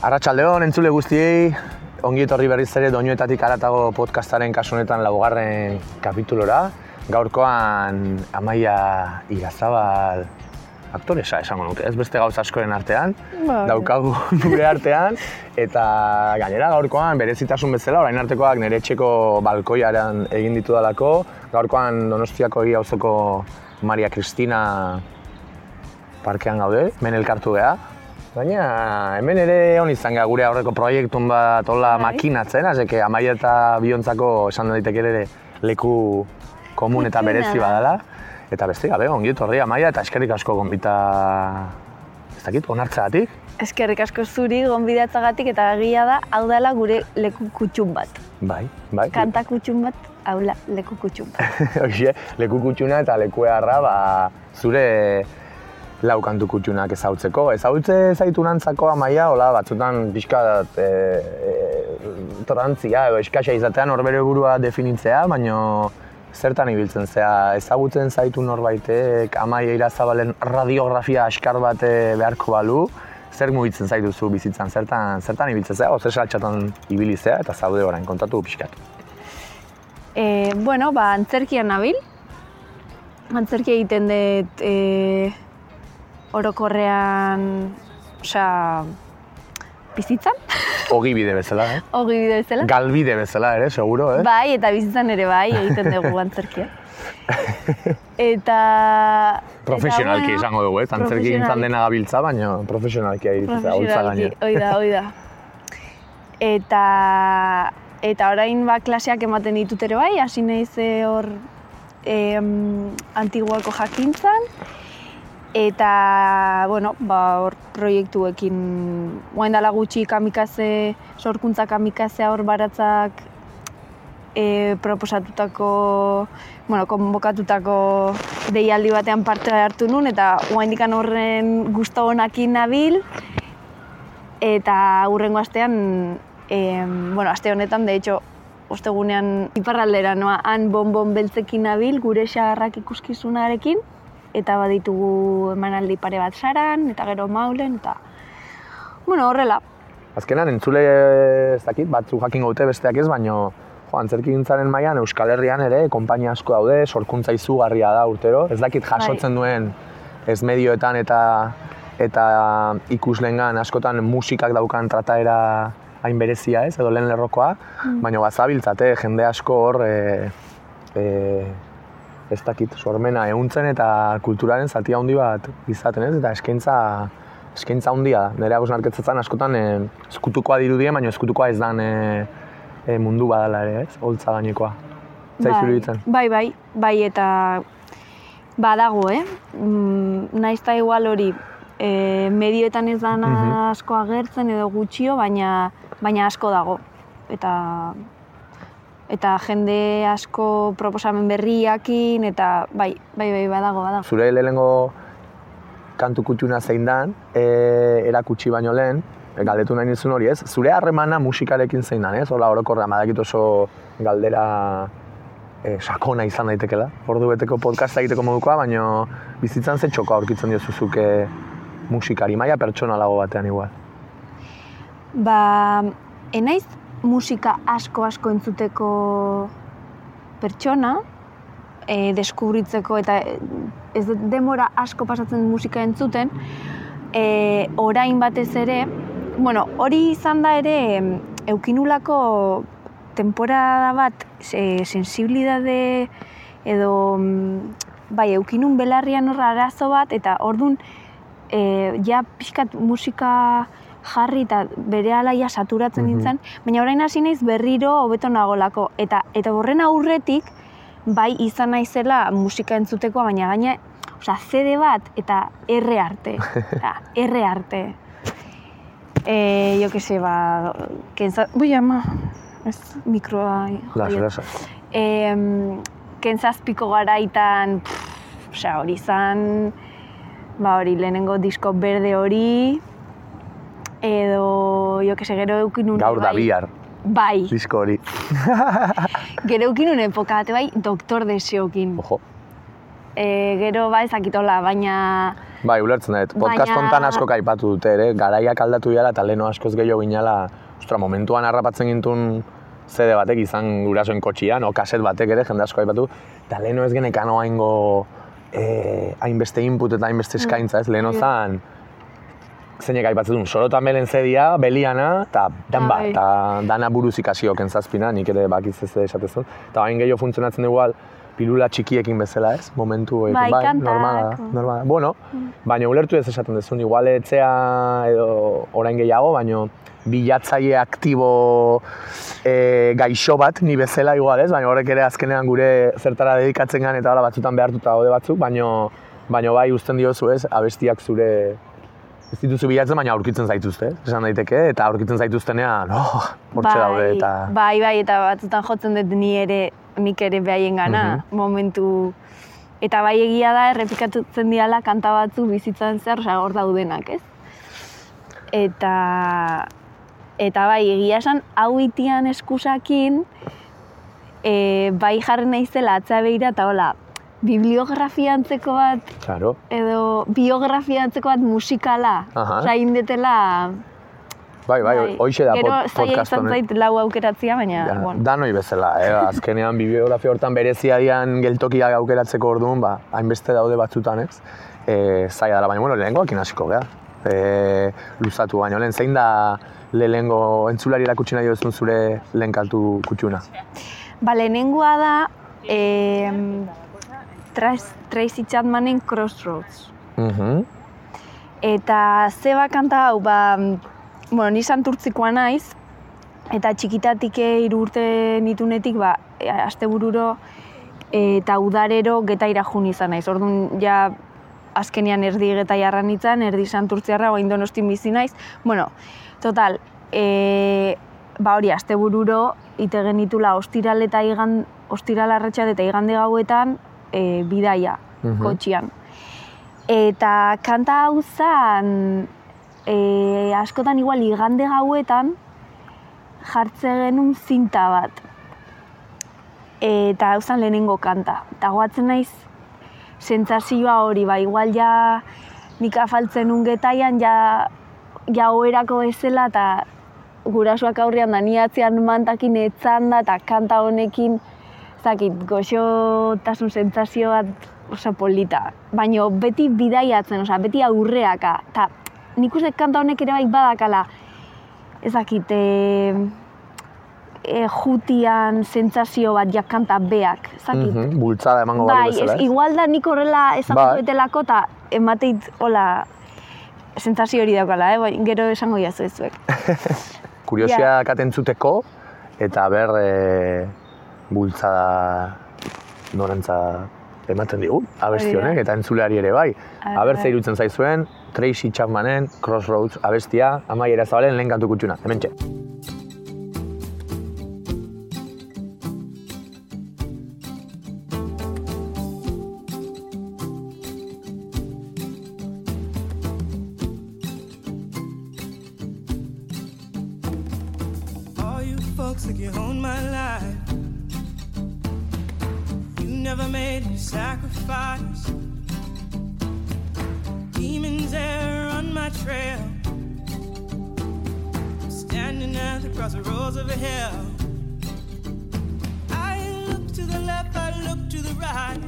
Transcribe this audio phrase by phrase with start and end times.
[0.00, 1.50] Arratxaldeon, entzule guztiei,
[2.08, 6.70] ongi etorri berriz ere doinuetatik aratago podcastaren kasunetan laugarren kapitulora.
[7.12, 7.98] Gaurkoan
[8.38, 8.78] Amaia
[9.28, 10.24] Irazabal
[10.96, 13.12] aktoresa esango nuke, ez beste gauza askoren artean,
[13.44, 13.58] Bai.
[13.68, 14.14] daukagu
[14.46, 15.20] gure artean,
[15.60, 15.84] eta
[16.40, 19.12] gainera gaurkoan berezitasun bezala, orain artekoak nire etxeko
[19.44, 21.12] balkoiaren egin ditu dalako,
[21.52, 23.14] gaurkoan Donostiako egia auzoko
[23.84, 24.64] Maria Cristina
[26.24, 27.76] parkean gaude, hemen elkartu geha.
[28.30, 32.12] Baina hemen ere hon izan gara gure aurreko proiektun bat hola Bai.
[32.12, 35.22] makinatzen, azeke amaia eta biontzako esan daiteke ere
[35.66, 35.94] leku
[36.78, 37.64] komun eta berezi da.
[37.64, 37.94] badala.
[38.54, 40.92] Eta beste gabe, ongi etorri amaia eta eskerrik asko gonbita,
[42.36, 43.34] ez dakit, onartzeagatik.
[43.66, 48.22] Eskerrik asko zuri gonbidatzagatik eta egia da, hau dela gure leku kutxun bat.
[48.40, 49.08] Bai, bai.
[49.14, 51.60] Kanta kutxun bat, hau leku kutxun bat.
[51.82, 53.94] Hoxe, leku kutxuna eta leku eharra, ba,
[54.54, 54.86] zure
[56.02, 57.50] lau kantu kutxunak ezautzeko.
[57.52, 60.42] Ezautze zaitu nantzako amaia, hola, batzutan pixka
[60.76, 61.56] e, e,
[62.48, 65.58] torantzia edo eskaxa izatean horbere burua definitzea, baino
[66.34, 72.84] zertan ibiltzen zea, ezagutzen zaitu norbaitek amaia irazabalen radiografia askar bat eh, beharko balu,
[73.34, 78.06] zer mugitzen zaituzu bizitzan, zertan, zertan ibiltzen zea, oze saltxatan ibili zea eta zaude orain
[78.06, 78.78] kontatu pixkat.
[80.14, 81.98] E, bueno, ba, antzerkian nabil.
[83.30, 85.30] Antzerki egiten dut e,
[86.36, 87.46] orokorrean,
[88.20, 88.50] osea,
[89.96, 90.36] bizitzan,
[90.90, 91.80] Ogi bide bezala, eh?
[91.94, 92.64] hogi bide bezala.
[92.66, 94.22] Galbide bezala ere, seguro, eh?
[94.26, 96.66] Bai, eta bizitzan ere bai, egiten dugu antzerkia.
[98.30, 98.56] Eta...
[99.68, 100.88] Profesionalki bueno, esango dugu, eh?
[100.90, 104.40] Antzerki gintzan dena gabiltza, baina profesionalki egitza, holtza gainera.
[104.42, 105.04] hoi da, hoi da.
[106.40, 106.82] Eta,
[108.10, 110.72] eta orain ba klaseak ematen ditut ere bai, hasi naiz
[111.06, 111.30] hor
[112.02, 114.50] em, antiguako jakintzan.
[115.52, 118.54] Eta, bueno, ba, hor proiektuekin,
[119.34, 123.10] guain dala gutxi kamikaze, sorkuntza kamikazea hor baratzak
[124.36, 126.28] e, proposatutako,
[126.68, 128.14] bueno, konbokatutako
[128.54, 133.02] deialdi batean parte hartu nun, eta guaindikan horren gusto honakin nabil,
[134.40, 138.22] eta hurrengo astean, em, bueno, aste honetan, de hecho,
[138.68, 143.82] ostegunean iparraldera noa, han bonbon beltzekin nabil, gure xagarrak ikuskizunarekin,
[144.34, 147.96] eta baditugu emanaldi pare bat saran, eta gero maulen, eta,
[149.06, 149.60] bueno, horrela,
[150.18, 150.80] Azkenan, entzule
[151.54, 153.52] ez dakit, batzu jakin gaute besteak ez, baino
[153.90, 158.46] jo, antzerki gintzaren mailan Euskal Herrian ere, konpainia asko daude, sorkuntza izugarria da urtero.
[158.50, 159.70] Ez dakit jasotzen duen
[160.30, 161.20] ez medioetan eta
[162.00, 162.24] eta
[162.96, 165.38] ikuslengan askotan musikak daukan trataera
[166.02, 167.50] hain berezia ez, edo lehen lerrokoa,
[168.00, 170.30] baina bazabiltzate jende asko hor e,
[170.96, 171.04] e,
[172.30, 176.76] ez dakit, sormena ehuntzen eta kulturaren zati handi bat izaten ez, eta eskaintza
[177.56, 178.30] eskaintza handia da.
[178.38, 179.64] Nire hausnarketzetan askotan e,
[180.08, 182.26] eskutukoa dirudien, baina eskutukoa ez dan e,
[182.86, 183.98] e, mundu badala ere, ez?
[184.00, 184.72] Holtza gainekoa.
[185.42, 186.00] Zaizu iruditzen?
[186.06, 187.26] Bai, bai, bai, eta
[188.60, 189.24] badago, eh?
[189.56, 191.32] Mm, naiz eta igual hori
[191.80, 193.52] e, medioetan ez dana Mhm.
[193.70, 196.78] asko agertzen edo gutxio, baina, baina asko dago.
[197.30, 197.94] Eta
[199.10, 204.06] eta jende asko proposamen berriakin, eta bai, bai, bai, badago, badago.
[204.06, 204.92] Zure lehenengo
[205.98, 207.42] kantu kutxuna zein dan, e,
[208.08, 209.02] erakutsi baino lehen,
[209.34, 212.30] e, galdetu nahi nizun hori ez, zure harremana musikarekin zein dan, ez?
[212.30, 213.42] Hola, orokorrean badakit oso
[213.98, 214.44] galdera
[215.64, 216.88] e, sakona izan daitekela.
[217.10, 218.84] Ordu beteko podcasta egiteko modukoa, baino
[219.42, 221.06] bizitzan ze txoka aurkitzen diozuzuke
[221.90, 223.74] musikari, maila pertsonalago batean igual.
[225.10, 225.82] Ba,
[226.32, 226.62] enaiz
[227.02, 228.90] musika asko asko entzuteko
[230.40, 230.94] pertsona,
[231.86, 233.38] e, deskubritzeko eta e,
[233.94, 236.30] ez demora asko pasatzen musika entzuten,
[237.12, 238.84] e, orain batez ere,
[239.38, 240.76] bueno, hori izan da ere
[241.50, 242.64] eukinulako
[243.16, 246.08] temporada bat e, sensibilidade
[246.64, 246.92] edo
[248.10, 250.76] bai, eukinun belarrian horra arazo bat eta ordun
[251.50, 253.32] e, ja pixkat musika
[254.02, 256.12] jarri eta bere ja saturatzen Mhm.
[256.12, 260.44] nintzen, baina orain hasi naiz berriro hobeto nagolako eta eta horren aurretik
[261.06, 263.76] bai izan naizela musika entzuteko, baina gaina
[264.20, 266.36] Osea, CD bat eta R arte.
[266.76, 267.94] Osea, R arte.
[269.26, 270.74] Eh, yo que sé, ba,
[271.14, 271.46] kenza...
[271.54, 272.02] Ui, ama,
[272.66, 273.68] ez, mikroa...
[273.94, 274.40] Las, las.
[274.92, 275.80] Em,
[276.20, 279.72] kentzazpiko garaitan, pff, osea, hori zan,
[280.58, 282.80] ba hori, lehenengo disko berde hori,
[284.02, 286.68] edo, jo que se, gero eukin Gaur da bai, bihar,
[287.04, 287.98] Bai, disko hori.
[289.48, 291.98] gero eukin une epoka bate bai, doktor deseokin.
[291.98, 292.20] Ojo.
[293.16, 296.34] E, gero ba ezakitola, baina Bai, ulertzen dut.
[296.38, 300.48] Podcast Baina- hontan asko kaipatu dute ere, garaiak aldatu dira eta leno askoz gehiago ginala,
[300.78, 302.44] ostra, momentuan harrapatzen gintun
[302.90, 306.08] CD batek izan gurasoen kotxian, o kaset batek ere, jende asko aipatu,
[306.46, 308.06] eta leno ez genekan haingo
[308.52, 310.88] eh, hainbeste input eta hainbeste eskaintza, ez?
[310.88, 311.60] Leno zan,
[312.82, 316.10] zeinek aipatzen duen, sorotan belen zedia, beliana, eta dan bat, Bai.
[316.10, 316.26] eta
[316.68, 319.46] dana buruz ikasio kentzazpina, nik ere bakiz ez esatezun.
[319.70, 320.94] Eta hain gehiago funtzionatzen du igual,
[321.40, 322.70] pilula txikiekin bezala, ez?
[322.76, 323.84] Momentu horiek, Bai, kantak.
[323.84, 324.84] normala da, normala.
[324.84, 325.14] Bueno,
[325.64, 327.50] baina ulertu ez esaten duzun, igual etzea
[328.10, 329.64] edo orain gehiago, baina
[330.10, 331.30] bilatzaile aktibo
[332.44, 336.96] e, gaixo bat, ni bezala igual ez, baina horrek ere azkenean gure zertara dedikatzen gan
[336.96, 338.88] eta hola batzutan behartuta gaude batzuk, baina
[339.30, 341.30] baina bai uzten diozu ez, abestiak zure
[342.32, 346.20] ez dituzu bilatzen, baina aurkitzen zaituzte, esan daiteke, eta aurkitzen zaituztenean, oh,
[346.54, 347.30] hortxe daude, eta...
[347.56, 349.60] Bai, bai, eta batzutan jotzen dut ni ere,
[349.98, 351.36] nik ere behaien gana, Mhm.
[351.36, 352.12] momentu...
[352.80, 357.20] Eta bai egia da, errepikatutzen diala kanta batzu bizitzan zer, osea, hor daudenak, ez?
[358.52, 359.66] Eta...
[360.40, 363.24] Eta bai, egia esan, hau itian eskusakin,
[364.42, 364.54] e,
[364.96, 366.94] bai jarri naizela atzea behira, eta hola,
[367.42, 372.26] bibliografia antzeko bat, Claro, edo biografia antzeko bat musikala.
[372.34, 372.58] Aha.
[372.60, 373.70] Osea, indetela...
[374.68, 376.52] bai, bai, hoixe da Gero, pod- podcast honen.
[376.52, 378.22] zait lau aukeratzia, baina, Ja, bueno.
[378.22, 379.12] danoi bezala, eh?
[379.32, 384.40] azkenean bibliografia hortan berezia dian geltokiak aukeratzeko orduan, ba, hainbeste daude batzutan, ez?
[384.86, 386.82] E, zaila dara, baina, bueno, lehenengoakin hasiko geha.
[387.26, 387.90] E,
[388.20, 389.58] luzatu baino, lehen zein da
[389.92, 393.40] lehenengo entzulari erakutsi nahi duzun zure lehen kantu kutxuna?
[394.22, 395.12] Ba, lehenengoa da,
[395.66, 396.30] eh,
[397.54, 399.90] Tracy Chapmanen Crossroads.
[400.16, 400.64] Mhm.
[401.62, 403.56] Eta zeba kanta hau, ba,
[404.30, 405.74] bueno, ni santurtzikoa naiz,
[406.50, 410.36] eta txikitatik hiru urte nitunetik, ba, e, astebururo
[411.12, 413.26] eta udarero getaira jun izan naiz.
[413.28, 414.10] Orduan, ja,
[414.74, 418.32] azkenean erdi geta jarra nintzen, erdi santurtziarra, oain donostin bizi naiz.
[418.64, 418.88] Bueno,
[419.42, 419.80] total,
[420.12, 420.96] e,
[421.38, 426.78] ba hori, astebururo, ite genitula ostiral eta igan, ostiral arratsalde eta igande gauetan,
[427.12, 428.42] e, bidaia, Mhm.
[428.42, 428.90] kotxian.
[429.88, 432.28] Eta kanta hau zen,
[432.86, 435.34] e, askotan igual igande gauetan
[436.52, 438.10] jartze genuen zinta bat.
[439.80, 441.42] Eta hau zen lehenengo kanta.
[441.56, 442.30] Eta goatzen naiz,
[443.18, 445.22] sentsazioa hori, ba, igual ja
[445.80, 447.68] nik afaltzen nun getaian, ja,
[448.34, 449.84] ja oherako bezala, eta
[450.44, 454.40] gurasoak aurrean da, ni atzean mantakin etzan da, eta kanta honekin,
[455.04, 458.70] zakit, goxotasun sentsazio bat oso polita.
[458.92, 461.54] Baina beti bidaiatzen, osea, beti aurreaka.
[461.72, 461.88] Eta
[462.40, 464.04] nik uste kanta honek ere bai badakala,
[465.06, 466.14] ezakit, e,
[467.44, 470.92] e, jutian sentsazio bat ja kanta beak, ezakit.
[470.94, 473.90] Mhm, Bultzada emango Bai, bezala, ez, igual da nik horrela Bai.
[474.00, 476.04] betelako eta emateit, hola,
[476.96, 477.98] sentsazio hori daukala, eh?
[477.98, 479.36] Bai, gero esango jazu ez zuek.
[480.50, 481.80] Kuriosia katentzuteko,
[482.42, 483.10] eta ber e,
[484.30, 485.36] bultzada
[486.14, 486.56] norantza
[487.30, 489.54] ematen digu, abesti honek, eta entzuleari ere bai.
[489.84, 490.22] Bai, Aber bai.
[490.22, 495.59] ze irutzen zaizuen, Tracy Chapmanen Crossroads abestia, amaiera zabalen lehen kantu kutxuna, hemen txe.
[529.10, 531.80] I look to the left, I look to the right.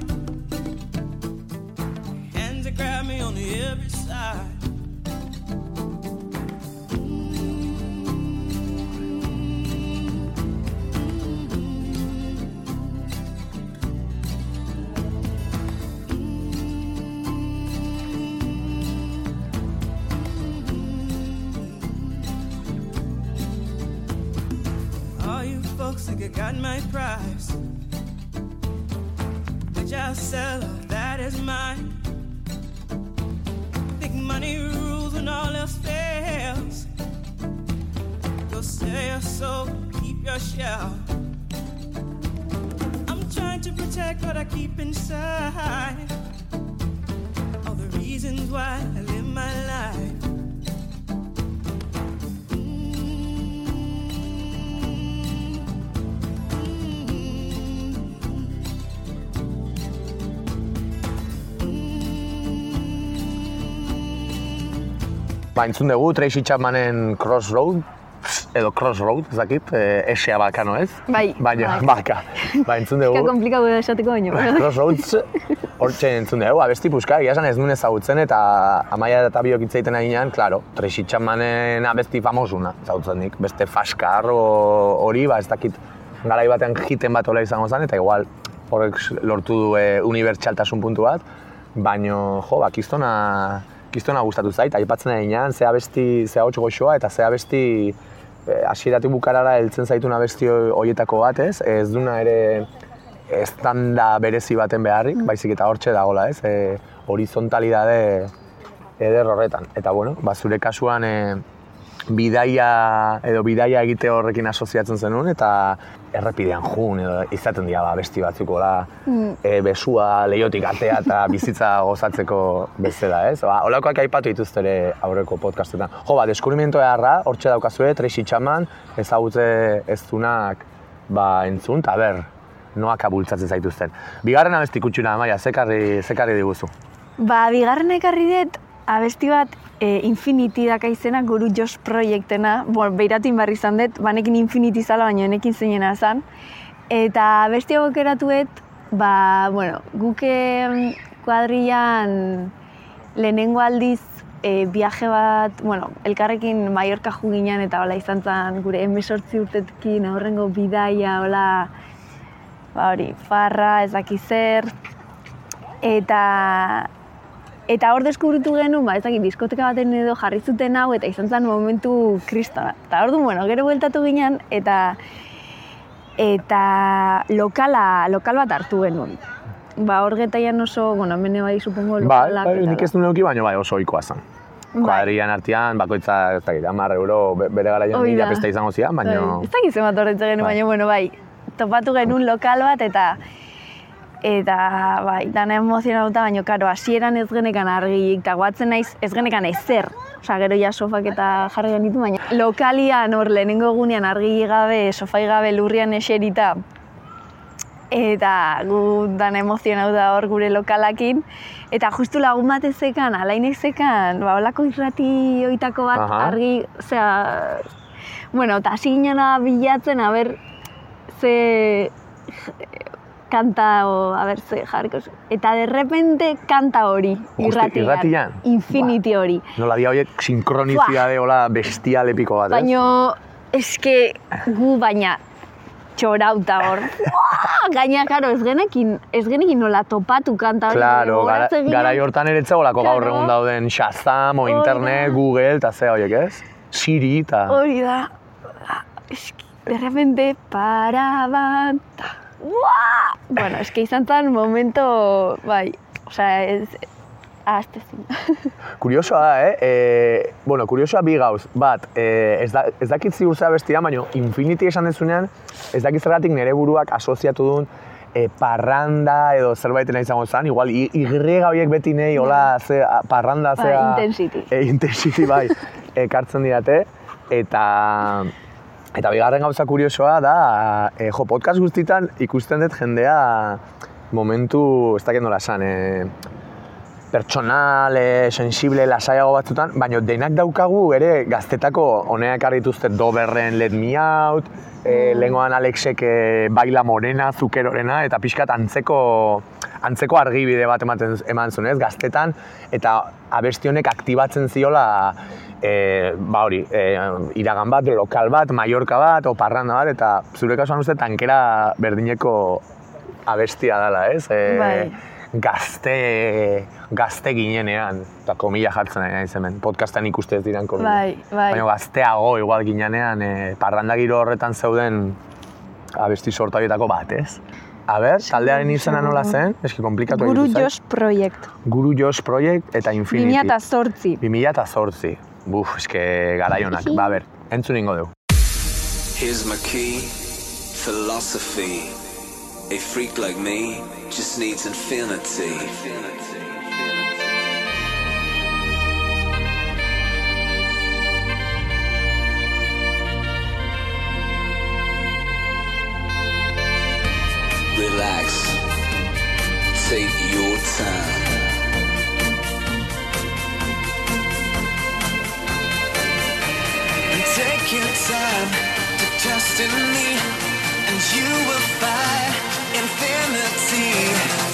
[2.35, 4.51] Hands that grab me on every side.
[25.92, 27.52] Folks think I got my prize.
[29.75, 31.92] Which I'll sell, all that is mine.
[34.00, 36.87] Think money rules when all else fails.
[38.50, 39.68] Go sell your soul,
[40.00, 40.99] keep your shell.
[43.08, 46.11] I'm trying to protect what I keep inside.
[47.66, 48.80] All the reasons why
[65.52, 67.82] Ba, entzun dugu, Tracy Chapmanen Crossroad,
[68.56, 70.88] edo Crossroad, ez dakit, eh, esea bakano ez?
[71.06, 71.87] Bai, Baina, bai.
[71.87, 72.23] baka.
[72.64, 73.18] Ba, entzun dugu.
[73.18, 74.32] Eska komplikatu da esateko baino.
[74.56, 75.18] Crossroads,
[75.76, 78.38] hortxe entzun dugu, abesti puska, egia esan ez nuen ezagutzen eta
[78.97, 84.30] amaia eta biok hitz egiten ari claro, Tracy Chapmanen abesti famosuna ezagutzen nik, beste faskar
[84.32, 85.76] hori, ba ez dakit
[86.25, 88.25] garai batean jiten bat ola izango zen, eta igual
[88.71, 91.21] horrek lortu du e, unibertsaltasun puntu bat,
[91.75, 93.11] baino, jo, ba, kistona,
[93.92, 98.62] kistona gustatu zait, aipatzen ari ginen, ze abesti, ze ahots goxoa, eta ze abesti eh,
[98.68, 101.61] hasieratik bukarara heltzen zaitun abesti horietako bat, ez?
[101.61, 102.66] Ez duna ere
[103.32, 106.40] estanda berezi baten beharrik, baizik eta hortxe dagola, ez?
[106.44, 106.78] E,
[107.12, 107.99] horizontalidade
[109.00, 109.66] eder horretan.
[109.78, 111.14] Eta bueno, ba, zure kasuan e,
[112.09, 115.50] bidaia edo bidaia egite horrekin asoziatzen zenuen eta
[116.12, 118.73] errepidean jun edo izaten dira ba, besti batzuk hola
[119.06, 122.40] e, besua leiotik atea eta bizitza gozatzeko
[122.82, 123.40] bezala, ez?
[123.40, 125.92] Ba, holakoak aipatu dituzte ere aurreko podcastetan.
[126.09, 128.68] Jo, ba, deskubrimentu eharra, hortxe daukazue, Tracy Chapman,
[128.99, 129.47] ezagutze
[129.87, 130.66] ez dunak
[131.09, 132.23] ba, entzun, eta ber,
[132.76, 133.92] noak abultzatzen zaituzten.
[134.26, 136.68] Bigarren abesti kutxuna, Maia, zekarri, zekarri diguzu.
[137.18, 139.48] Ba, bigarren ekarri dut, abesti bat
[139.80, 145.08] e, Infinity daka izena guru Josh Projectena, bon, beiratin barri izan dut, banekin Infinity zala,
[145.10, 146.22] baina enekin zeinena zan.
[146.92, 148.62] Eta abesti hau aukeratuet,
[148.92, 150.92] ba, bueno, guk em,
[151.24, 152.50] kuadrillan
[153.16, 154.00] lehenengo aldiz
[154.42, 160.06] e, viaje bat, bueno, elkarrekin Mallorca ju ginen eta hola izan zen gure emesortzi urtetekin
[160.10, 161.46] aurrengo bidaia, hola,
[162.74, 163.92] ba hori, farra, ez
[164.26, 164.66] zer,
[165.82, 166.90] eta
[167.69, 171.28] eta hor deskubritu genuen, ba, ez dakit, diskoteka baten edo jarri zuten hau, eta izan
[171.28, 172.75] zen momentu kristona.
[172.88, 174.97] Eta hor bueno, gero bueltatu ginen, eta
[176.19, 179.16] eta lokala, lokal bat hartu genuen.
[179.76, 182.45] Ba, hor getaian oso, bueno, hemen bai, supongo, Bai, lokalak.
[182.45, 184.19] bai, eta nik ez du neuki, baina bai oso ohikoa zen.
[184.75, 184.83] Bai.
[184.83, 189.21] Kuadrian artean, bakoitza, ez dakit, hamar euro be- bere garaian mila pesta izango zian, baina...
[189.21, 190.54] Bai, Ez dakit zenbat horretzen genuen, Bai.
[190.54, 191.11] baina, bueno, bai,
[191.57, 193.16] topatu genuen lokal bat, eta
[194.22, 194.56] eta,
[195.04, 199.90] bai, dana emozionatuta, baina, karo, hasieran ez genekan argiik, eta guatzen naiz, ez genekan ezer.
[200.22, 205.24] Osa, gero ja sofak eta jarri genitu, baina lokalian hor lehenengo egunean argi gabe, sofai
[205.26, 206.52] gabe lurrian eserita,
[207.92, 208.34] eta
[208.68, 208.82] gu
[209.18, 211.24] dana emozionatuta hor gure lokalakin,
[211.74, 215.10] eta justu lagun bat ezekan, alainek zekan, ba, holako irrati
[215.50, 216.22] oitako bat Aha.
[216.28, 217.08] argi, osea,
[218.32, 218.94] bueno, eta hasi
[219.42, 220.38] bilatzen, a ber,
[221.20, 221.90] ze
[223.32, 225.00] kanta, o, a ber, ze jarriko,
[225.32, 227.84] eta de repente kanta hori, irratian.
[227.86, 228.34] irratian?
[228.44, 229.40] Infinity hori.
[229.56, 232.60] Nola dia horiek sinkronizidade hola bestial epiko bat, ez?
[232.60, 232.84] Baina,
[233.56, 233.96] eske
[234.52, 235.16] gu baina
[235.96, 236.80] txorauta hor.
[237.72, 240.80] Gaina, karo, ez genekin, ez genekin nola topatu kanta hori.
[240.80, 243.12] Claro, gara, garai hortan ere etzegolako gaur Claro.
[243.14, 245.12] egun dauden Shazam, o internet.
[245.12, 246.42] Google, eta ze horiek, ez?
[246.70, 247.44] Siri, eta...
[247.52, 248.00] Hori da.
[249.12, 252.16] Eski, de repente, para banta.
[252.42, 253.12] Uah!
[253.28, 255.72] Bueno, eske izan zen momento, bai,
[256.06, 256.68] osea, ez,
[257.46, 258.04] ahaztezin.
[258.82, 259.56] Kuriosoa da, eh?
[259.61, 261.46] E, bueno, kuriosoa bi gauz.
[261.54, 265.30] Bat, e, ez, da, ez dakit ziur zea bestia, baina Infinity esan dezunean,
[265.72, 267.68] ez dakit zergatik nire buruak asoziatu duen
[268.14, 273.54] e, parranda edo zerbaitena izango zen, igual, y horiek beti nahi, hola, ze, a- parranda,
[273.56, 273.80] zea...
[273.96, 274.44] intensity.
[274.50, 275.46] E, intensity, bai,
[276.06, 276.82] ekartzen didate,
[277.30, 277.66] eta...
[278.92, 280.32] Eta bigarren gauza kuriosoa da,
[281.00, 283.14] e, jo, podcast guztitan ikusten dut jendea
[284.12, 284.61] momentu,
[284.99, 286.32] ez dakit nola esan, e,
[287.12, 293.72] pertsonal, e, sensible, lasaiago batzutan, baina denak daukagu ere gaztetako honeak ekarri dituzte Doberren Let
[293.72, 294.50] Me Out,
[294.84, 296.14] e, lehengoan Alexek e,
[296.52, 298.99] Baila Morena, Zukerorena, eta pixkat antzeko,
[299.88, 302.37] antzeko argibide bat ematen eman zuen, ez, gaztetan,
[302.70, 302.99] eta
[303.40, 304.84] abesti honek aktibatzen ziola
[305.62, 306.83] e, ba hori, e,
[307.38, 312.35] iragan bat, lokal bat, Mallorca bat, o parranda bat, eta zure kasuan uste tankera berdineko
[313.31, 314.26] abestia dela, ez?
[314.31, 314.76] E, Bai.
[315.33, 320.90] Gazte, gazte ginenean, eta komila jartzen ari naiz hemen, podcastan ikuste ez diran komila.
[320.90, 321.52] Bai, bai.
[321.54, 325.07] Baina gazteago igual ginenean, e, parranda giro horretan zeuden
[325.97, 327.40] abesti sorta horietako bat, ez?
[327.87, 329.57] A ber, taldearen izena nola zen?
[329.64, 330.47] Eski komplikatu Guru.
[330.52, 331.49] Josh Project.
[331.66, 333.33] Guru Josh Project eta Infinity.
[333.49, 334.16] 2008.
[334.23, 335.31] 2008.
[335.44, 335.99] Buf, eske
[336.38, 336.87] garaionak.
[336.96, 338.12] Ba, ber, entzun ingo dugu.
[339.18, 340.00] Here's my key,
[340.84, 341.90] philosophy.
[342.70, 345.52] A freak like me just needs infinity.
[357.78, 358.28] Relax.
[359.88, 361.21] Take your time.
[367.72, 368.50] Your time
[369.00, 370.08] to trust in me,
[370.88, 372.34] and you will find
[372.76, 374.51] infinity,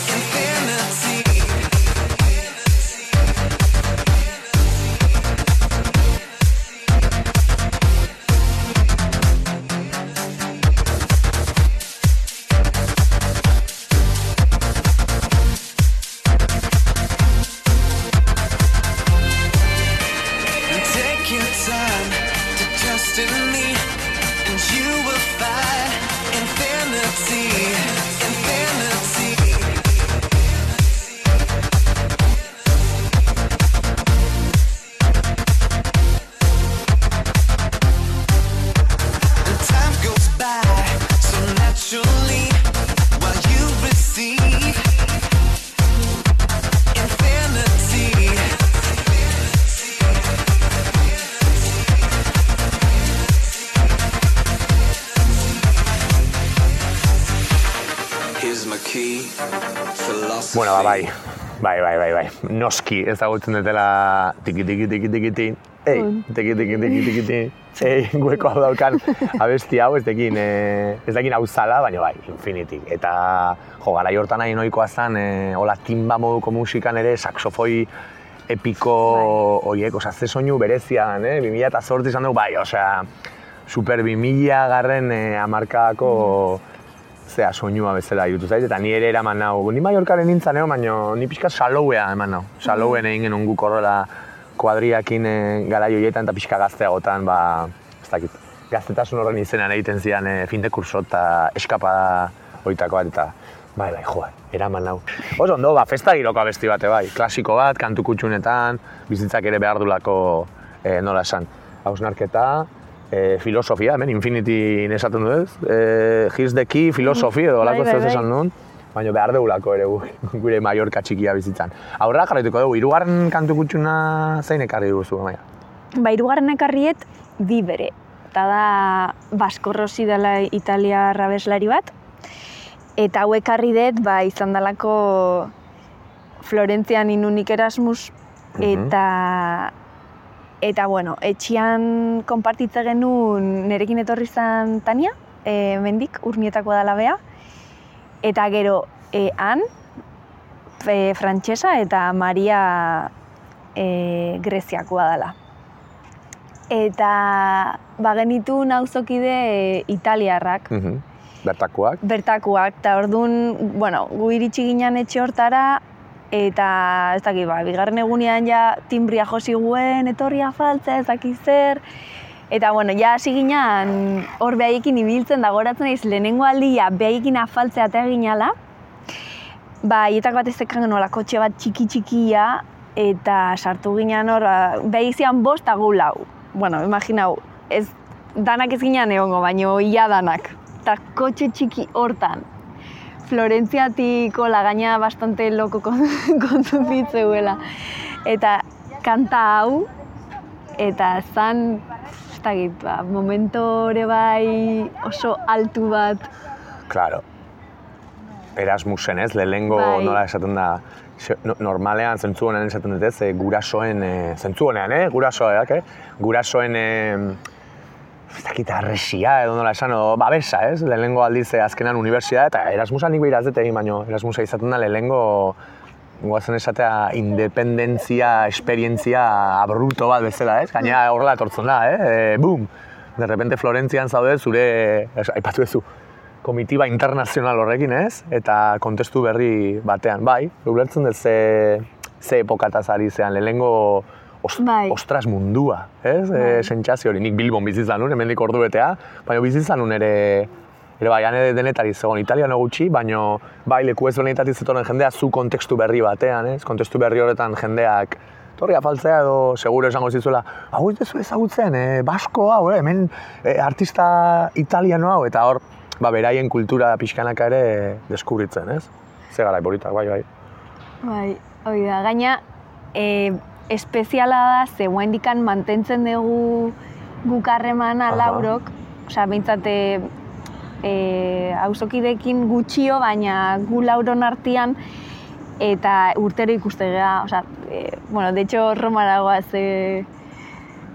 [60.58, 61.06] Bueno, ba, bai.
[61.62, 62.28] Bai, bai, bai, bai.
[62.50, 65.44] Noski ezagutzen dutela tiki tiki tiki tiki tiki
[65.86, 66.00] Ei,
[66.34, 68.96] tiki tiki tiki tiki tiki Ei, gueko hau daukan
[69.38, 72.90] abesti hau ez dekin, eh, ez dekin hau zala, baina bai, infinitik.
[72.90, 73.12] Eta,
[73.84, 77.84] jo, gara hortan nahi noikoa zen, eh, hola timba moduko musikan ere, saxofoi
[78.50, 78.96] epiko
[79.62, 81.38] horiek, osea, ze soinu berezian, eh?
[81.38, 83.04] 2000 eta zortzi izan dugu, bai, osea,
[83.68, 86.10] super 2000 garren eh, amarkadako
[87.28, 89.70] zea soinua bezala irutu zait, eta ni ere eraman nau.
[89.72, 92.42] Ni Mallorcaren nintzen eo, baina ni pixka saloea eman nau.
[92.60, 93.94] Salouen egin genuen guk horrela
[94.58, 95.36] kuadriakin e,
[95.70, 97.38] garai horietan eta pixka gazteagotan, ba,
[98.02, 98.40] ez dakit,
[98.72, 101.22] gaztetasun horren izenean egiten zian e, fin de kurso eta
[101.56, 102.30] eskapada
[102.64, 103.28] horietako bat, eta
[103.76, 104.96] bai, bai, joa, eraman nau.
[105.38, 109.78] Oso ondo, ba, festa giroko abesti bate bai, klasiko bat, kantu kutxunetan, bizitzak ere behar
[109.78, 110.16] dulako
[110.82, 111.46] e, nola esan,
[111.86, 112.48] hausnarketa,
[113.12, 117.84] e, filosofia, hemen infinity esaten du ez, e, here's the key, filosofi edo Bai, olako
[117.84, 118.08] bai, zeu bai.
[118.12, 118.52] esan duen,
[118.94, 120.02] baina behar deulako ere gu-
[120.42, 121.72] gure Mallorca txikia bizitzan.
[121.98, 125.38] Aurra jarraituko dugu, hirugarren kantu kutxuna zein ekarri duzu, maia?
[125.96, 127.06] Ba, hirugarren ekarriet
[127.38, 127.90] bi bere.
[128.28, 128.64] Eta da
[129.32, 131.88] Basko Rossi dela Italia abeslari bat.
[132.98, 135.48] Eta hau ekarri dut, ba, izan dalako
[136.42, 138.10] Florentzian inunik Erasmus,
[138.60, 139.72] eta
[140.60, 145.12] eta bueno, etxian konpartitze genuen nerekin etorri zen Tania,
[145.44, 147.16] e, mendik, urnietako dala bea.
[148.22, 149.62] Eta gero, e, han,
[150.86, 153.10] e, frantsesa eta Maria
[153.76, 155.34] e, Greziakoa dela.
[156.68, 157.12] Eta
[157.98, 159.36] ba genitu nauzokide
[159.78, 161.02] e, italiarrak, Mhm.
[161.44, 162.00] Bertakoak.
[162.02, 165.80] bertakoak, eta orduan, bueno, gu iritsi ginen etxe hortara,
[166.32, 166.68] eta
[167.16, 171.82] ez dakit, ba, bigarren egunean ja timbria josi guen, etorria faltza, ez dakit zer,
[172.50, 177.90] Eta, bueno, ja hasi ginen hor behaiekin ibiltzen da goratzen naiz lehenengo aldia behaiekin afaltzea
[177.90, 178.54] eta eginala.
[179.82, 182.46] Ba, haietako bat ez zekan genuela kotxe bat txiki txikia
[182.96, 186.24] eta sartu ginen hor, ba, behai zian bost eta lau.
[186.54, 187.36] Bueno, imaginau,
[187.68, 187.86] ez
[188.34, 190.48] danak ez ginen egongo, baino ia danak.
[190.80, 192.57] Eta kotxe txiki hortan.
[193.28, 195.82] Florentziatik hola gaina bastante loko
[196.48, 197.58] kontuzitzeguela.
[198.26, 198.58] Eta
[199.04, 199.82] kanta hau,
[200.80, 201.80] eta zan,
[202.32, 204.46] ez dakit, ba, momento ere bai
[205.06, 206.24] oso altu bat.
[206.88, 207.20] Claro.
[208.58, 210.00] Erasmusen ez, lehenengo Bai.
[210.06, 210.70] nola esaten da,
[211.60, 215.04] normalean zentzu honean esaten dut ez, e, gurasoen, e, zentzu honean, eh?
[215.12, 215.82] gurasoak, eh?
[216.18, 217.57] gurasoen, e,
[218.36, 220.82] ez dakit, arresia edo nola esan, o, babesa, ez?
[220.82, 224.80] Lehenengo aldiz eh, azkenan unibertsitatea, eta Erasmusa nik behiraz dut egin, baino Erasmusa izaten da
[224.82, 225.20] lehenengo
[226.22, 229.22] goazen esatea independentzia, esperientzia
[229.62, 230.72] abruto bat bezala, ez?
[230.74, 231.96] Gaina horrela etortzen da, eh?
[232.34, 232.66] E, boom!
[233.18, 235.82] De repente Florentzian zaude zure, aipatu duzu,
[236.46, 238.22] komitiba internazional horrekin, ez?
[238.34, 241.34] Eta kontestu berri batean, bai, ulertzen dut ze,
[242.20, 244.04] ze epokataz ari zean, lehenengo
[244.42, 244.90] os, Bai.
[244.90, 246.28] ostras mundua, ez?
[246.30, 246.60] Bai.
[246.60, 248.92] E, sentsazio hori, nik Bilbon bizitzan nun, hemendik ordu betea,
[249.26, 250.48] baina bizitzan nun ere,
[251.00, 255.76] ere bai, ane denetari zegoen italiano gutxi, baina bai, leku ezberdinetatik zetoren jendea zu kontekstu
[255.76, 256.64] berri batean, ez?
[256.64, 258.18] Kontestu berri horretan jendeak
[258.58, 260.42] torri afaltzea edo seguro esango zizuela,
[260.74, 263.04] hau ez duzu ezagutzen, e, basko hau, eh, hemen
[263.44, 265.62] e, artista italiano hau, eta hor,
[266.00, 267.62] ba, beraien kultura pixkanaka ere
[268.10, 268.82] deskubritzen, ez?
[269.30, 270.22] Ze gara, bolitak, bai, bai.
[271.02, 271.28] Bai,
[271.64, 272.02] hori da.
[272.02, 272.40] Gaina,
[272.94, 273.32] e,
[273.68, 276.72] espeziala da, ze guaindikan mantentzen dugu
[277.24, 278.70] guk harremana laurok,
[279.08, 280.00] osea, behintzat, e,
[280.82, 280.92] e,
[281.64, 284.76] auzokideekin gutxio, baina gu lauron artean,
[285.60, 290.04] eta urtero ikuste gara, osea, e, bueno, de hecho, Romara goaz, e,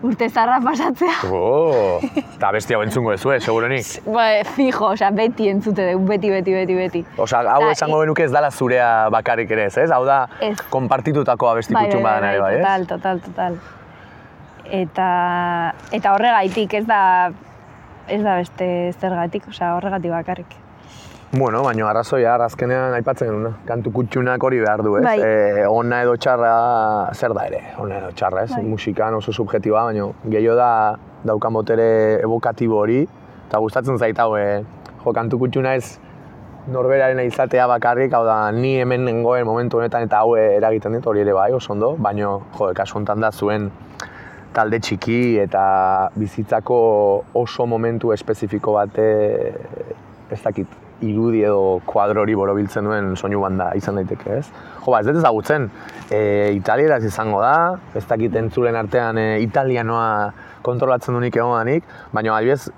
[0.04, 1.16] urte zarra pasatzea.
[1.34, 3.88] Oh, eta besti hau entzungo ez, seguronik.
[4.06, 7.04] Ba, fijo, osea, beti entzute dugu, beti, beti, beti, beti.
[7.18, 9.90] Osa, hau esango benuke ez dala zurea bakarrik ere ez, ez?
[9.92, 10.58] Hau da, Ez.
[10.74, 12.62] konpartitutako abesti kutxun badan ere, bai, ez?
[12.62, 13.58] total, total, total.
[14.84, 15.08] Eta,
[15.92, 17.00] eta horregaitik, ez da,
[18.08, 18.68] ez da beste
[19.00, 20.63] zergatik, osea, horregatik bakarrik.
[21.36, 23.50] Bueno, baina arrazoia, azkenean aipatzen genuna.
[23.66, 25.02] Kantu kutxunak hori behar du, ez?
[25.02, 25.16] Bai.
[25.18, 26.52] E, ona edo txarra,
[27.18, 27.62] zer da ere?
[27.82, 28.52] Ona edo txarra, ez?
[28.52, 28.60] Bai.
[28.70, 30.68] Musikan oso subjetiba, baina gehiago da
[31.26, 31.88] daukan botere
[32.20, 33.00] evokatibo hori.
[33.48, 34.62] Eta gustatzen zait hau, e,
[35.00, 35.96] jo, kantu kutxuna ez
[36.70, 41.26] norberaren izatea bakarrik, hau da, ni hemen nengoen momentu honetan eta hau eragiten dit, hori
[41.26, 43.72] ere bai, oso ondo, baina, jo, kasu honetan da zuen
[44.54, 45.66] talde txiki eta
[46.14, 46.80] bizitzako
[47.42, 49.12] oso momentu espezifiko bate,
[50.30, 54.48] ez dakit, irudi edo kuadrori borobiltzen duen soinu banda izan daiteke, ez?
[54.84, 55.70] Jo, ba, ez dut ezagutzen,
[56.12, 62.72] e, italieraz izango da, ez dakit entzulen artean e, italianoa kontrolatzen dunik egonanik, baina adibidez,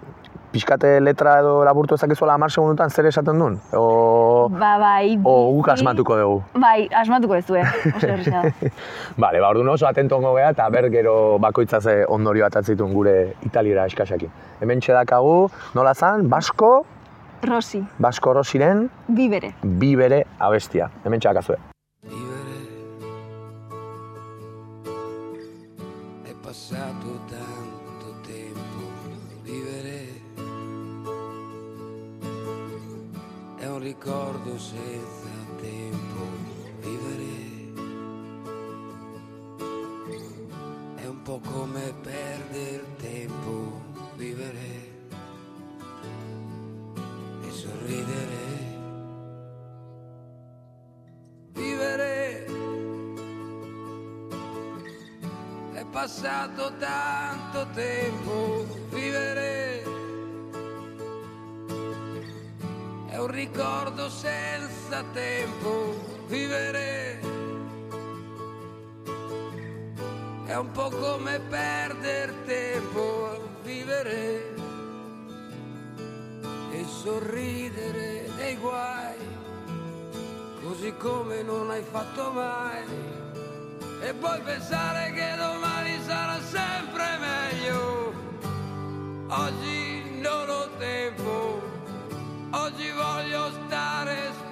[0.55, 3.57] pixkate letra edo laburtu ezakizuela hamar segundutan zer esaten duen?
[3.75, 6.37] O, Ba, bai, o guk asmatuko dugu.
[6.63, 8.71] Bai, asmatuko ez du, eh?
[9.17, 13.85] Bale, ba, orduan oso atentongo gea eta ber gero bakoitza ze ondorio atatzitun gure italiera
[13.91, 14.31] eskasakin.
[14.61, 16.85] Hemen txedakagu, nola zan, Basko,
[17.45, 19.55] Rosi, Basko Rosiren, bibere.
[19.61, 20.89] bi bere abestia.
[21.03, 21.57] Hemen txedakazue.
[22.01, 22.57] Vivere
[26.23, 28.83] è passato tanto tempo.
[29.43, 30.07] Vivere
[33.57, 35.29] è un ricordo senza
[35.61, 36.21] tempo.
[36.81, 37.73] Vivere
[40.95, 43.83] è un po' come perdere tempo.
[44.15, 44.94] Vivere
[55.95, 58.65] passato tanto tempo.
[58.89, 59.81] Vivere
[63.07, 65.95] è un ricordo senza tempo.
[66.27, 67.19] Vivere
[70.47, 73.53] è un po' come perdere tempo.
[73.63, 74.53] Vivere
[76.73, 79.15] e sorridere dei guai,
[80.61, 82.83] così come non hai fatto mai.
[84.01, 85.64] E poi pensare che domani
[86.05, 88.13] sarà sempre meglio.
[89.27, 91.61] Oggi non ho tempo,
[92.51, 94.44] oggi voglio stare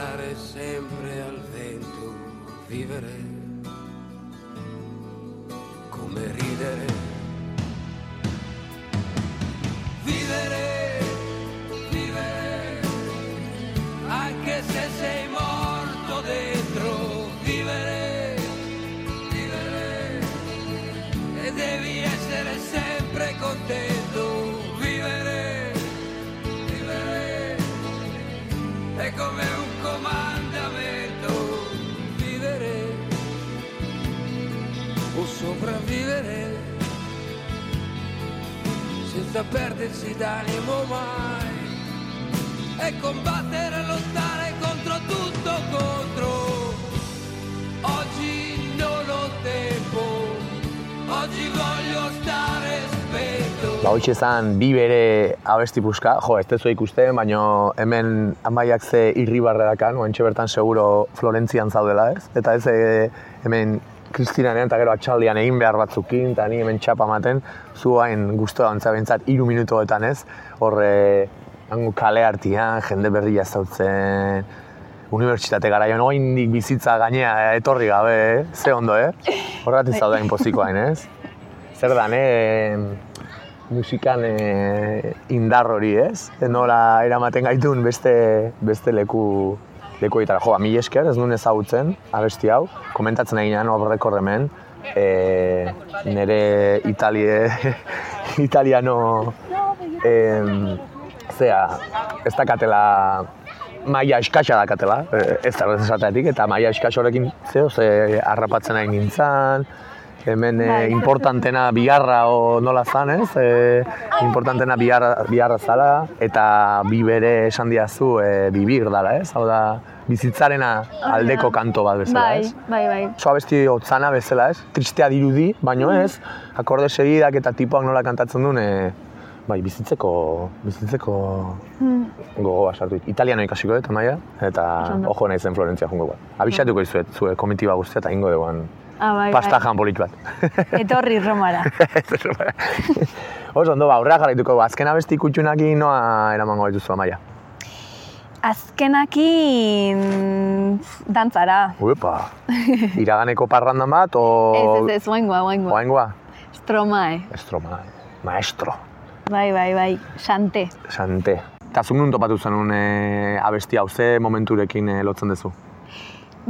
[0.00, 2.14] stare sempre al vento.
[2.68, 3.29] Vivere
[39.30, 41.68] senza perdersi d'animo mai
[42.78, 46.28] e combattere e lottare contro tutto contro.
[47.82, 50.00] Oggi non ho tempo
[51.06, 53.82] oggi voglio stare spento.
[53.82, 59.12] Ba, hoxe zan, bi bere abesti puska, jo, ez tezu ikusten, baina hemen amaiak ze
[59.14, 62.26] irribarre dakan, oantxe bertan seguro Florentzian zaudela, ez?
[62.34, 63.10] Eta ez e,
[63.44, 63.78] hemen
[64.12, 67.42] Kristinanean eta gero atxaldian egin behar batzukin, eta ni hemen txapa ematen,
[67.76, 70.24] zu hain guztu da ontza bentsat, iru minutoetan ez,
[70.58, 71.28] horre,
[71.70, 74.48] hango kale hartian, jende berria zautzen,
[75.14, 78.42] unibertsitate garaian, oindik bizitza gainea etorri gabe, eh?
[78.54, 79.12] ze ondo, eh?
[79.64, 81.06] Horregatik zauda inpoziko hain, ez?
[81.78, 82.76] Zer dan, eh?
[83.70, 86.30] musikan eh, indar hori, ez?
[86.50, 88.12] Nola eramaten gaitun beste,
[88.66, 89.22] beste leku
[90.00, 90.40] leku egitara.
[90.44, 92.64] Jo, mi esker, ez nuen ezagutzen, abesti hau,
[92.96, 94.48] komentatzen egin ginen horrekor hemen,
[94.94, 95.72] e,
[96.06, 97.50] nire Italie,
[98.48, 99.34] italiano,
[100.04, 100.78] em,
[101.36, 101.60] zea,
[102.24, 102.82] ez dakatela
[103.86, 108.76] maia eskaxa dakatela, e, ez da ez esateatik, eta maia eskaxa horrekin zeo, ze harrapatzen
[108.76, 109.66] nahi nintzen,
[110.26, 110.90] hemen e, Bai.
[110.92, 113.28] importantena biharra o nola zan, ez?
[113.36, 113.82] E,
[114.22, 119.30] importantena biharra, biharra zala, eta bi bere esan diazu e, bibir dala, ez?
[119.34, 120.70] Hau da, bizitzarena
[121.14, 122.54] aldeko kanto bat bezala, Bai, ez?
[122.68, 123.04] bai, bai.
[123.16, 124.58] Oso abesti hotzana bezala, ez?
[124.72, 126.18] Tristea dirudi, baino ez,
[126.58, 128.90] akorde segidak eta tipoak nola kantatzen duen, e,
[129.48, 130.10] bai, bizitzeko,
[130.64, 131.14] bizitzeko
[131.80, 132.04] Hmm.
[132.36, 132.98] gogoa sartu.
[133.08, 134.64] Italiano ikasiko dut, amaia, eta
[135.08, 136.18] ojo naizen Florentzia jungo bat.
[136.38, 138.60] Abixatuko izuet, zue komitiba guztia eta ingo duan
[139.00, 139.60] Ah, bai, pasta bai.
[139.64, 140.10] jan polit bat.
[140.82, 141.62] Etorri Romara.
[143.58, 144.52] Oso ondo, ba, aurrera jarraituko.
[144.52, 144.62] dugu.
[144.62, 147.18] Azken abesti kutxunaki noa eramango dituzu, amaia.
[148.42, 150.00] Azkenakin
[151.08, 151.74] dantzara.
[151.80, 152.30] Uepa,
[152.96, 154.24] iraganeko parrandan bat, o...
[154.56, 155.72] Ez, ez, ez, oaingoa, oaingoa.
[155.76, 156.06] Oaingoa?
[156.60, 157.20] Stromae.
[157.34, 157.80] Estroma,
[158.24, 158.74] maestro,
[159.30, 160.68] Bai, bai, bai, xante.
[160.88, 161.36] sante.
[161.70, 165.52] Eta zuk nun topatu zenun e, abesti hau, ze momenturekin e, lotzen duzu?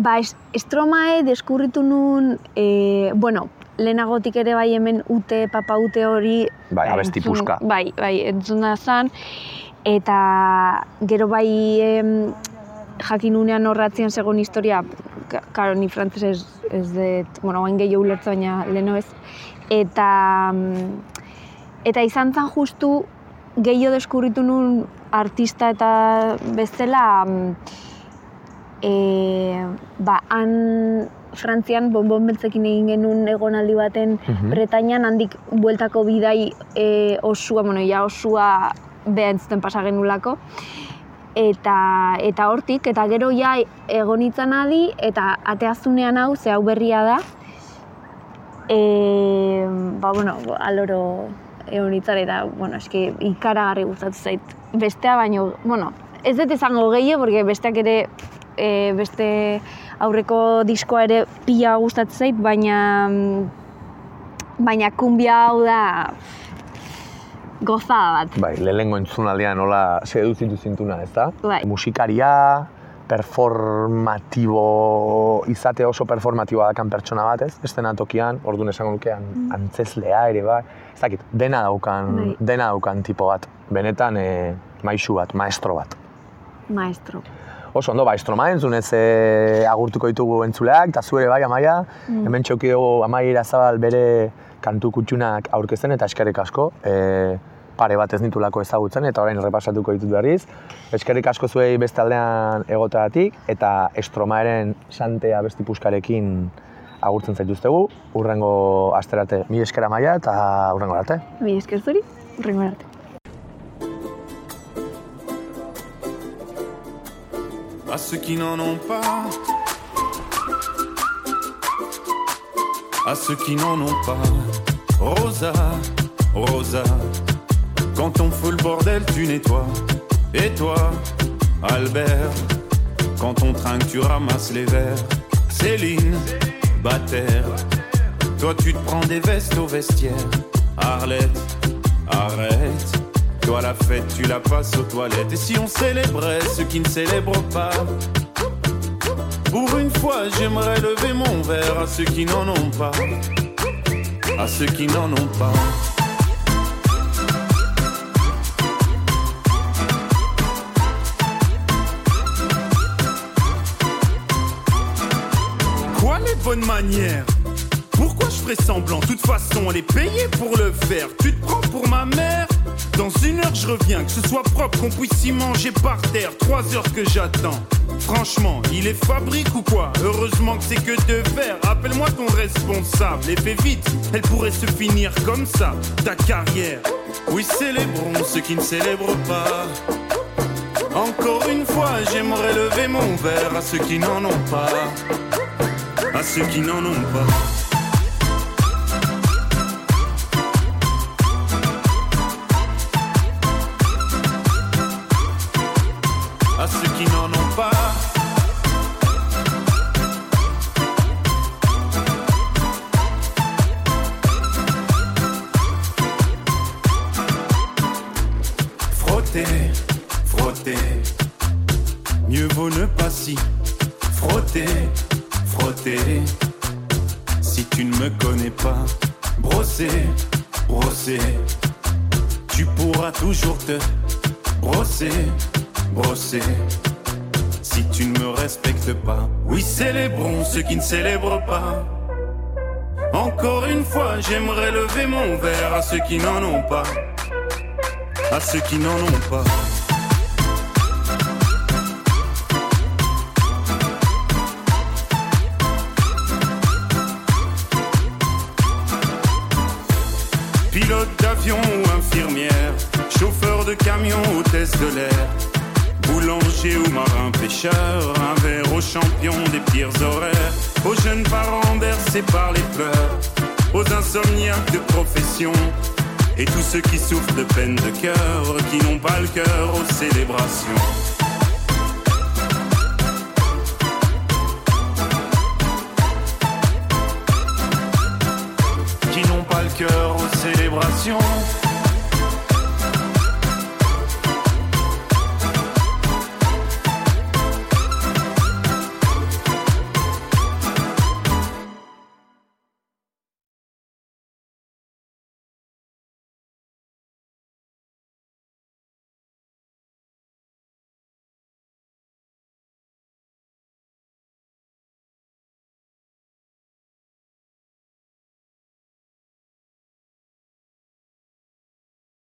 [0.01, 6.47] Ba, es, Stromae deskurritu nun, e, bueno, lehenagotik ere bai hemen ute, papa ute hori...
[6.71, 7.59] Bai, abesti puska.
[7.61, 9.11] Bai, bai, entzuna zan,
[9.85, 10.17] eta
[11.11, 11.49] gero bai
[11.85, 12.15] em,
[13.11, 14.81] jakin unean horratzen zegoen historia,
[15.29, 19.07] ka- karo, ni frantzes ez, dut, bueno, hain gehiago ulertzen, baina leheno ez,
[19.69, 20.09] eta,
[20.55, 20.89] mm,
[21.93, 23.03] eta izan zen justu
[23.61, 25.93] gehiago deskurritu nun artista eta
[26.57, 27.55] bestela, mm,
[28.83, 29.67] e,
[29.99, 34.51] ba, han Frantzian bonbon beltzekin egin genuen egonaldi baten Mhm.
[34.51, 38.73] Bretainan handik bueltako bidai e, osua, bueno, ja osua
[39.07, 40.37] beha entzuten pasa genulako.
[41.35, 43.55] Eta, eta hortik, eta gero ja
[43.87, 47.19] egon itzan adi, eta ateazunean hau, ze hau berria da,
[48.69, 49.67] e,
[50.01, 51.29] ba, bueno, aloro
[51.71, 54.41] egon itzan, eta, bueno, eski ikaragarri gustatu zait.
[54.73, 55.93] Bestea baino, bueno,
[56.25, 58.09] ez dut izango gehiago, porque besteak ere,
[58.57, 59.61] e, beste
[60.01, 63.51] aurreko diskoa ere pila gustatzen zait, baina, mm,
[64.59, 65.81] baina kumbia hau da
[67.61, 68.41] gozada bat.
[68.41, 71.31] Bai, lehenengo entzunaldean nola seduzitu zintuna, ez da?
[71.43, 71.63] Bai.
[71.69, 72.31] Musikaria,
[73.11, 74.65] performatibo,
[75.51, 77.59] izate oso performatiboa dakan pertsona bat, ez?
[77.67, 79.25] Estena tokian, orduan esango nukean,
[79.57, 80.61] antzeslea ere, bai.
[80.95, 82.37] Ez dakit, dena daukan, Bai.
[82.53, 83.49] dena daukan tipo bat.
[83.71, 84.55] Benetan, e,
[84.87, 85.97] maisu bat, maestro bat.
[86.71, 87.23] Maestro.
[87.73, 92.27] Oso ondo, ba, estroma entzunez e, agurtuko ditugu entzuleak, eta zu ere bai, amaia, Mm.
[92.27, 94.31] hemen txoki dugu amaia irazabal bere
[94.61, 97.39] kantu kutxunak aurkezten eta eskerrik asko, e,
[97.77, 100.43] pare bat ez nitulako ezagutzen eta orain errepasatuko ditut berriz.
[100.93, 106.51] Eskerrik asko zuei beste aldean egoteagatik eta estromaeren santea besti puskarekin
[107.01, 107.89] agurtzen zaituztegu.
[108.15, 110.35] Urrengo asterate mi eskera maia eta
[110.75, 111.21] urrengo arte.
[111.41, 112.03] Mi esker zuri,
[112.39, 112.90] urrengo arte.
[117.93, 119.25] À ceux qui n'en ont pas,
[123.07, 124.23] à ceux qui n'en ont pas.
[125.01, 125.53] Rosa,
[126.35, 126.85] Rosa,
[127.97, 129.67] quand on fout le bordel, tu nettoies.
[130.35, 130.93] Et toi,
[131.63, 132.31] Albert,
[133.19, 135.05] quand on trinque, tu ramasses les verres.
[135.49, 136.17] Céline,
[136.83, 137.45] Bataire,
[138.39, 140.13] toi tu te prends des vestes au vestiaire.
[140.77, 141.59] Arlette,
[142.09, 142.90] arrête.
[143.43, 145.33] Toi la fête, tu la passes aux toilettes.
[145.33, 147.71] Et si on célébrait ceux qui ne célèbrent pas?
[149.51, 152.93] Pour une fois, j'aimerais lever mon verre à ceux qui n'en ont pas.
[154.39, 155.53] À ceux qui n'en ont pas.
[165.99, 167.25] Quoi les bonnes manières?
[167.91, 169.01] Pourquoi je ferais semblant?
[169.01, 171.09] De toute façon, elle est payée pour le faire.
[171.21, 172.47] Tu te prends pour ma mère?
[173.01, 174.05] Dans une heure, je reviens.
[174.05, 176.37] Que ce soit propre, qu'on puisse y manger par terre.
[176.37, 177.59] Trois heures que j'attends.
[177.99, 179.91] Franchement, il est fabrique ou quoi?
[180.05, 181.57] Heureusement que c'est que de verre.
[181.63, 183.91] Appelle-moi ton responsable et fais vite.
[184.13, 186.81] Elle pourrait se finir comme ça, ta carrière.
[187.31, 189.67] Oui, célébrons ceux qui ne célèbrent pas.
[190.95, 194.69] Encore une fois, j'aimerais lever mon verre à ceux qui n'en ont pas.
[196.13, 197.60] À ceux qui n'en ont pas.
[207.01, 207.90] Qui n'en ont pas.
[240.91, 241.87] Célèbrent pas.
[243.13, 246.83] Encore une fois, j'aimerais lever mon verre à ceux qui n'en ont pas.
[248.33, 249.45] À ceux qui n'en ont pas.
[260.73, 262.73] Pilote d'avion ou infirmière,
[263.17, 265.27] chauffeur de camion, hôtesse de l'air,
[266.11, 270.53] boulanger ou marin pêcheur, un verre aux champions des pires horaires,
[270.85, 273.19] aux jeunes parents bercés par les pleurs,
[273.75, 275.53] aux insomniaques de profession,
[276.37, 279.93] et tous ceux qui souffrent de peine de cœur, qui n'ont pas le cœur aux
[279.93, 280.83] célébrations.
[289.13, 291.19] Qui n'ont pas le cœur aux célébrations.